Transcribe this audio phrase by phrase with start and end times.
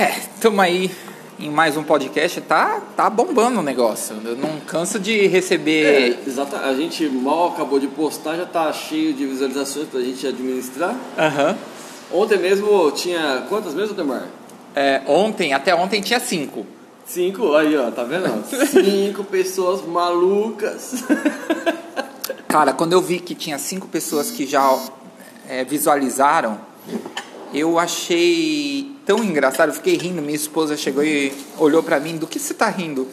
[0.00, 0.90] É, estamos aí
[1.38, 4.16] em mais um podcast, tá, tá bombando o negócio.
[4.24, 5.84] Eu não canso de receber.
[5.84, 10.26] É, exata, a gente mal acabou de postar, já tá cheio de visualizações pra gente
[10.26, 10.96] administrar.
[11.18, 11.54] Aham.
[12.10, 14.26] Ontem mesmo tinha quantas mesmo, Demar?
[14.74, 16.64] É, ontem, até ontem tinha cinco.
[17.04, 18.42] Cinco, aí ó, tá vendo?
[18.68, 21.04] Cinco pessoas malucas.
[22.48, 24.78] Cara, quando eu vi que tinha cinco pessoas que já
[25.46, 26.58] é, visualizaram,
[27.52, 30.22] eu achei tão engraçado, eu fiquei rindo.
[30.22, 33.06] Minha esposa chegou e olhou pra mim: do que você tá rindo?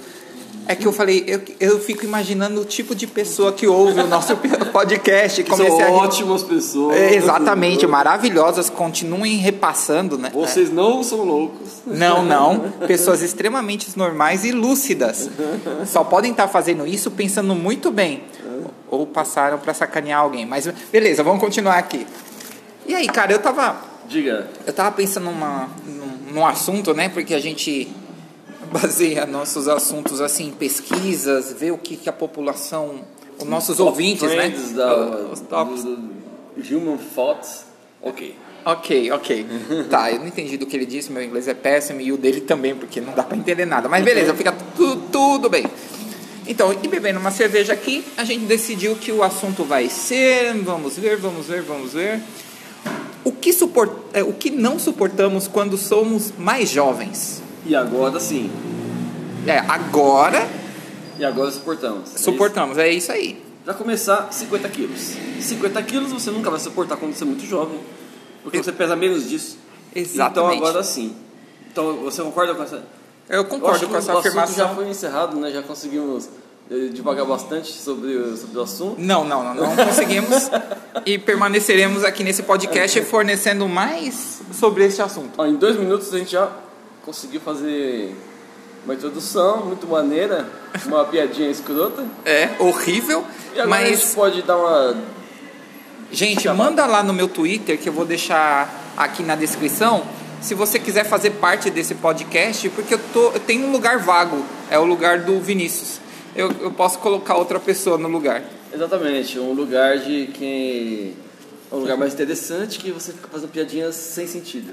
[0.69, 4.07] É que eu falei, eu, eu fico imaginando o tipo de pessoa que ouve o
[4.07, 4.35] nosso
[4.73, 5.41] podcast.
[5.41, 6.97] Que são Comecei ótimas pessoas.
[6.97, 10.29] É, exatamente, maravilhosas, continuem repassando, né?
[10.33, 11.81] Vocês não são loucos.
[11.85, 12.73] Não, não.
[12.85, 15.29] Pessoas extremamente normais e lúcidas.
[15.85, 18.23] Só podem estar fazendo isso pensando muito bem.
[18.89, 20.45] Ou passaram pra sacanear alguém.
[20.45, 22.05] Mas beleza, vamos continuar aqui.
[22.85, 24.47] E aí, cara, eu tava, Diga.
[24.65, 27.09] eu tava pensando numa, num, num assunto, né?
[27.09, 27.87] Porque a gente
[28.71, 33.01] baseia nossos assuntos assim em pesquisas, vê o que, que a população,
[33.39, 34.49] os nossos ouvintes, né?
[34.75, 34.95] Da,
[35.31, 35.83] Os tops.
[35.83, 35.95] do-
[36.57, 37.65] do Human Thoughts.
[38.01, 38.35] Ok.
[38.65, 39.45] Ok, ok.
[39.89, 42.41] tá, eu não entendi do que ele disse, meu inglês é péssimo e o dele
[42.41, 43.87] também, porque não dá pra entender nada.
[43.87, 45.65] Mas beleza, fica tu, tudo bem.
[46.45, 50.97] Então, e bebendo uma cerveja aqui, a gente decidiu que o assunto vai ser, vamos
[50.97, 52.21] ver, vamos ver, vamos ver.
[53.27, 57.41] O que, suport, é, o que não suportamos quando somos mais jovens?
[57.65, 58.49] E agora sim.
[59.45, 60.47] É, agora
[61.19, 62.15] E agora suportamos.
[62.15, 63.31] É suportamos, é isso aí.
[63.31, 63.37] isso?
[63.65, 65.11] Pra começar, 50 quilos.
[65.41, 67.77] 50 quilos você nunca vai suportar quando você é muito jovem.
[68.43, 69.57] Porque você pesa menos disso.
[69.93, 70.55] Exatamente.
[70.55, 71.13] Então agora sim.
[71.69, 72.77] Então você concorda com essa?
[73.27, 74.55] Eu Eu concordo que com o essa assunto afirmação.
[74.69, 75.51] já foi encerrado, né?
[75.51, 76.29] Já conseguimos
[76.91, 78.95] devagar bastante sobre, o- sobre o assunto.
[78.99, 80.49] Não, não, não, não conseguimos
[81.05, 85.31] e permaneceremos aqui nesse podcast fornecendo mais sobre este assunto.
[85.37, 86.49] Ó, em dois minutos a gente já
[87.05, 88.13] conseguiu fazer
[88.83, 90.47] uma introdução muito maneira,
[90.85, 92.05] uma piadinha escrota.
[92.25, 93.23] É horrível,
[93.55, 94.95] E agora a gente mas pode dar uma.
[96.11, 100.03] gente, manda lá no meu Twitter que eu vou deixar aqui na descrição.
[100.41, 104.43] Se você quiser fazer parte desse podcast, porque eu, tô, eu tenho um lugar vago,
[104.69, 105.99] é o lugar do Vinícius.
[106.37, 108.43] Eu, eu posso colocar outra pessoa no lugar.
[108.71, 111.15] Exatamente, um lugar de quem.
[111.71, 114.71] Um lugar mais interessante que você fica fazendo piadinhas sem sentido.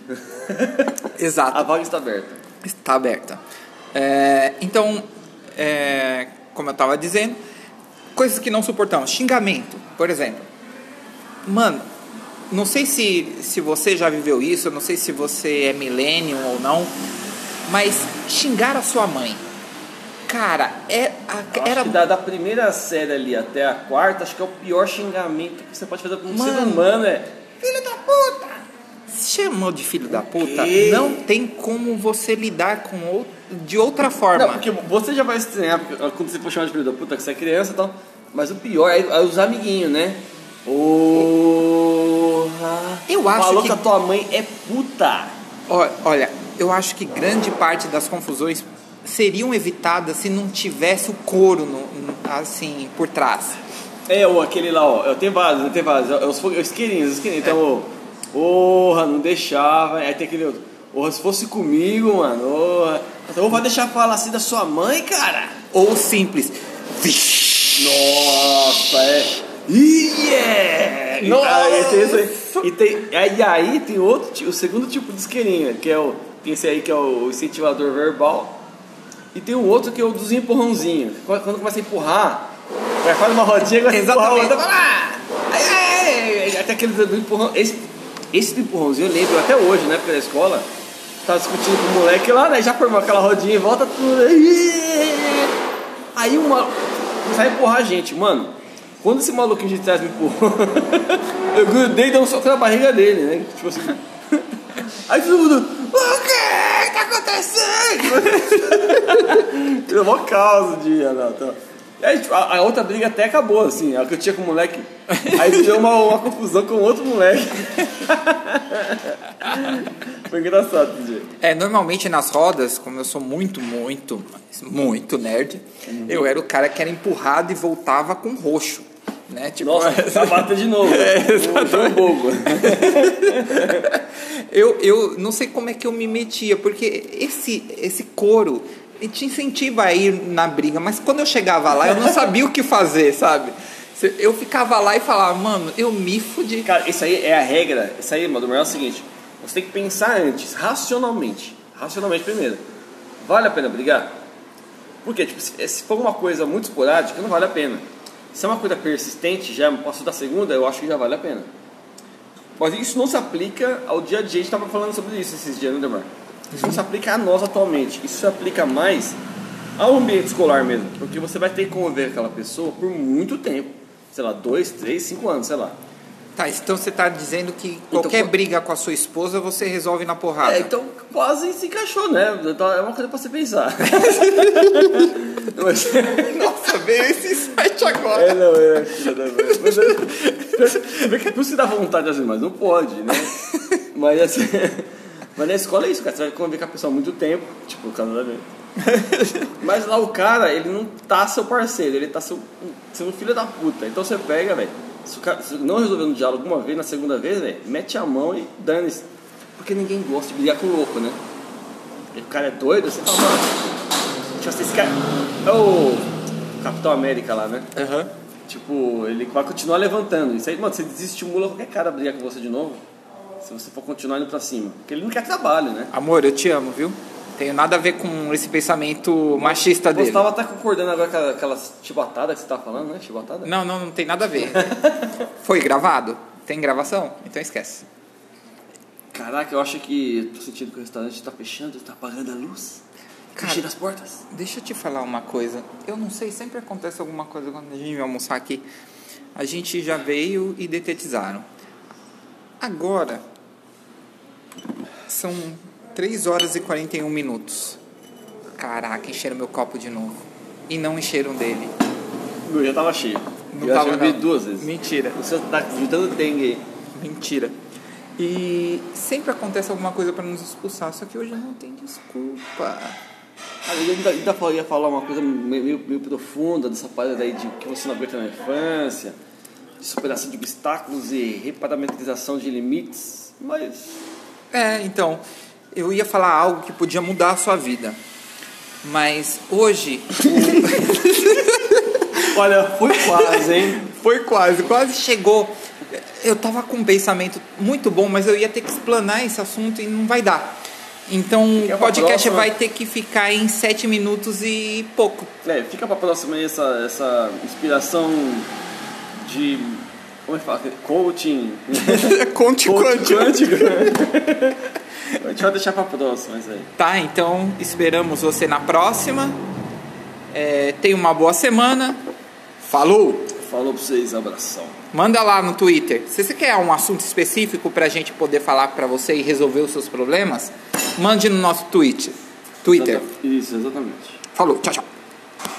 [1.19, 1.57] Exato.
[1.57, 2.29] A vaga está aberta.
[2.63, 3.41] Está aberta.
[3.95, 5.03] É, então,
[5.57, 7.35] é, como eu estava dizendo,
[8.15, 9.09] coisas que não suportamos.
[9.11, 10.45] Xingamento, por exemplo.
[11.49, 11.81] Mano,
[12.53, 16.61] não sei se, se você já viveu isso, não sei se você é millennium ou
[16.61, 16.87] não,
[17.71, 19.35] mas xingar a sua mãe.
[20.37, 21.83] Cara, é, a- Acho era.
[21.85, 25.63] que da, da primeira série ali até a quarta, acho que é o pior xingamento
[25.63, 26.73] que você pode fazer para um ser Mano.
[26.73, 27.05] humano.
[27.07, 27.23] É,
[27.61, 28.55] Filho da puta!
[29.07, 33.25] Se chamou de filho da puta, não tem como você lidar com ou-
[33.65, 34.45] de outra forma.
[34.45, 35.79] Não, porque você já vai estranhar
[36.17, 37.95] quando você for chamar de filho da puta que você é criança e tal.
[38.35, 40.17] Mas o pior é, é os amiguinhos, né?
[41.65, 42.99] Porra!
[43.09, 43.75] Eu acho Falou que- que...
[43.75, 45.27] a tua mãe é puta!
[46.05, 46.29] Olha,
[46.59, 48.65] eu acho que grande parte das confusões
[49.05, 51.85] seriam evitadas se não tivesse o couro no,
[52.25, 53.53] assim por trás.
[54.09, 55.05] É, ou aquele lá, ó.
[55.05, 56.11] Eu tenho vários, tenho vários.
[56.11, 57.47] É Os, os isqueirinhos, os isqueirinhos.
[57.47, 57.81] Então, ó,
[58.33, 59.99] porra, não deixava.
[59.99, 60.61] Aí tem aquele outro.
[60.93, 63.01] Porra, se fosse comigo, mano.
[63.31, 65.49] Então, vai deixar falar assim da sua mãe, cara?
[65.73, 66.53] Ou simples.
[67.01, 67.85] Vixe.
[67.85, 69.43] Nossa, é.
[69.69, 71.29] Yeah!
[71.29, 71.89] Nossa!
[71.91, 72.45] Tem isso aí.
[72.65, 76.15] E tem, aí, aí tem outro, o segundo tipo de isqueirinho, que é o.
[76.43, 78.64] Tem esse aí que é o incentivador verbal.
[79.35, 81.15] E tem o outro que é o dos empurrãozinhos.
[81.27, 82.51] Quando começa a empurrar,
[83.05, 84.45] vai faz uma rodinha e vai Exatamente.
[84.47, 84.59] empurrar o outro.
[84.61, 85.15] Ah!
[85.53, 87.51] Aí, aí, aí, Até aquele do empurrão.
[87.55, 87.79] Esse,
[88.33, 90.63] esse do empurrãozinho eu lembro até hoje, na época da escola.
[91.27, 92.63] Tava discutindo com o moleque lá, né?
[92.63, 94.23] Já formou aquela rodinha e volta tudo.
[96.15, 96.69] Aí uma.
[97.25, 98.51] Começaram a empurrar a gente, mano.
[99.03, 100.53] Quando esse maluquinho de trás me empurrou,
[101.57, 103.45] eu grudei e dei um soco na barriga dele, né?
[103.57, 103.81] Tipo assim.
[105.09, 105.69] Aí todo mundo.
[105.93, 108.34] O que tá acontecendo?
[109.95, 111.55] Deu mó causa de Renato.
[112.03, 114.43] E aí, tipo, a, a outra briga até acabou, assim, a que eu tinha com
[114.43, 114.81] o moleque.
[115.41, 117.47] Aí deu uma, uma confusão com outro moleque.
[120.29, 121.23] Foi engraçado esse dia.
[121.41, 124.21] É, normalmente nas rodas, como eu sou muito, muito,
[124.65, 125.63] muito nerd,
[126.09, 128.83] eu era o cara que era empurrado e voltava com roxo.
[129.31, 129.53] Né?
[129.53, 130.93] Tipo, Nossa, tá batendo de novo.
[130.99, 132.31] É, João Bobo.
[134.51, 138.61] eu, eu não sei como é que eu me metia, porque esse, esse couro
[139.05, 142.45] ele te incentiva a ir na briga, mas quando eu chegava lá eu não sabia
[142.45, 143.53] o que fazer, sabe?
[144.19, 146.63] Eu ficava lá e falava, mano, eu me fudi.
[146.63, 147.95] Cara, isso aí é a regra.
[147.99, 149.03] Isso aí, mano, é o seguinte:
[149.43, 151.57] você tem que pensar antes, racionalmente.
[151.75, 152.59] racionalmente primeiro.
[153.27, 154.13] Vale a pena brigar?
[155.05, 157.79] Porque, tipo, se, se for uma coisa muito esporádica, não vale a pena.
[158.35, 161.19] Se é uma coisa persistente, já posso da segunda, eu acho que já vale a
[161.19, 161.43] pena.
[162.59, 165.35] Mas isso não se aplica ao dia a dia, a gente estava falando sobre isso
[165.35, 166.03] esses dias, né, Demar?
[166.53, 169.15] Isso não se aplica a nós atualmente, isso se aplica mais
[169.79, 173.39] ao ambiente escolar mesmo, porque você vai ter que conviver com aquela pessoa por muito
[173.39, 173.71] tempo,
[174.13, 175.73] sei lá, dois, três, cinco anos, sei lá.
[176.37, 180.05] Tá, então você tá dizendo que qualquer Então, briga com a sua esposa você resolve
[180.05, 180.55] na porrada.
[180.57, 182.41] É, então quase se encaixou, né?
[182.45, 183.73] Então, É uma coisa pra você pensar.
[185.57, 185.89] Mas,
[186.37, 188.23] Nossa, veio esse insight agora.
[188.23, 188.85] é, não, é.
[189.63, 193.15] Mas é, vê que por isso dá vontade assim, mas não pode, né?
[193.95, 194.49] Mas assim,
[195.37, 196.17] mas na escola é isso, cara.
[196.17, 198.41] Você vai conviver com a pessoa há muito tempo, tipo, casamento.
[199.63, 202.39] Mas lá o cara, ele não tá seu parceiro, ele tá seu,
[202.93, 203.87] sendo filho da puta.
[203.87, 204.71] Então você pega, velho.
[205.05, 207.97] Se o cara se não resolver no diálogo uma vez, na segunda vez, velho, mete
[207.99, 209.05] a mão e dane-se.
[209.57, 211.13] Porque ninguém gosta de brigar com louco, né?
[212.17, 214.89] E o cara é doido, você fala, mano, se esse cara.
[215.47, 215.97] É o
[216.63, 217.63] Capitão América lá, né?
[217.77, 218.09] Aham.
[218.49, 220.35] Tipo, ele vai continuar levantando.
[220.35, 222.75] Isso aí, mano, você desestimula qualquer cara a brigar com você de novo.
[223.45, 224.71] Se você for continuar indo pra cima.
[224.79, 225.87] Porque ele não quer trabalho, né?
[225.93, 226.91] Amor, eu te amo, viu?
[227.39, 230.13] Tenho nada a ver com esse pensamento machista Você dele.
[230.13, 233.01] tava até concordando agora com aquelas chibatadas que você tá falando, né?
[233.01, 233.45] Chibatada?
[233.45, 234.51] Não, não, não tem nada a ver.
[235.43, 236.17] Foi gravado?
[236.47, 237.13] Tem gravação?
[237.27, 237.85] Então esquece.
[239.13, 242.83] Caraca, eu acho que tô sentindo que o restaurante tá fechando, tá apagando a luz.
[243.35, 244.21] Cara- Fechando as portas.
[244.33, 245.63] Deixa eu te falar uma coisa.
[245.87, 248.63] Eu não sei, sempre acontece alguma coisa quando a gente vai almoçar aqui.
[249.35, 251.45] A gente já veio e detetizaram.
[252.61, 253.21] Agora
[255.15, 255.33] são
[255.95, 257.79] 3 horas e 41 minutos.
[258.57, 260.15] Caraca, encheram meu copo de novo.
[260.69, 261.69] E não encheram dele.
[262.49, 263.21] O meu já tava cheio.
[263.61, 264.65] Não eu tava, já bebi duas vezes.
[264.65, 265.11] Mentira.
[265.11, 266.59] Você tá juntando dengue.
[267.03, 267.51] Mentira.
[268.19, 272.79] E sempre acontece alguma coisa para nos expulsar, só que hoje não tem desculpa.
[273.67, 277.33] Ah, eu ainda, ainda fal- ia falar uma coisa meio, meio profunda dessa parada aí
[277.33, 279.13] de que você não aguenta na infância,
[279.81, 283.89] de superação de obstáculos e reparamentalização de limites, mas
[284.55, 285.19] É, então,
[285.75, 287.93] eu ia falar algo que podia mudar a sua vida.
[288.85, 290.01] Mas hoje
[292.37, 293.83] olha, foi quase, hein?
[294.03, 295.51] foi quase, quase chegou.
[296.23, 299.81] Eu tava com um pensamento muito bom, mas eu ia ter que explanar esse assunto
[299.81, 300.61] e não vai dar.
[301.11, 305.27] Então o podcast vai ter que ficar em sete minutos e pouco.
[305.47, 308.11] É, fica pra próxima aí essa, essa inspiração
[309.29, 309.59] de.
[310.25, 310.61] Como é que fala?
[310.85, 311.53] Coaching.
[312.33, 313.55] Conte Coaching quântico.
[315.25, 316.61] A gente vai deixar pra próxima isso aí.
[316.77, 319.31] Tá, então esperamos você na próxima.
[320.33, 321.95] É, tenha uma boa semana.
[322.61, 323.25] Falou!
[323.51, 324.65] Falou pra vocês, abração.
[324.93, 326.03] Manda lá no Twitter.
[326.09, 329.71] Se você quer um assunto específico pra gente poder falar pra você e resolver os
[329.71, 330.51] seus problemas,
[330.99, 332.13] mande no nosso Twitter.
[332.65, 333.01] Twitter.
[333.23, 334.19] Isso, exatamente.
[334.33, 334.85] Falou, tchau, tchau.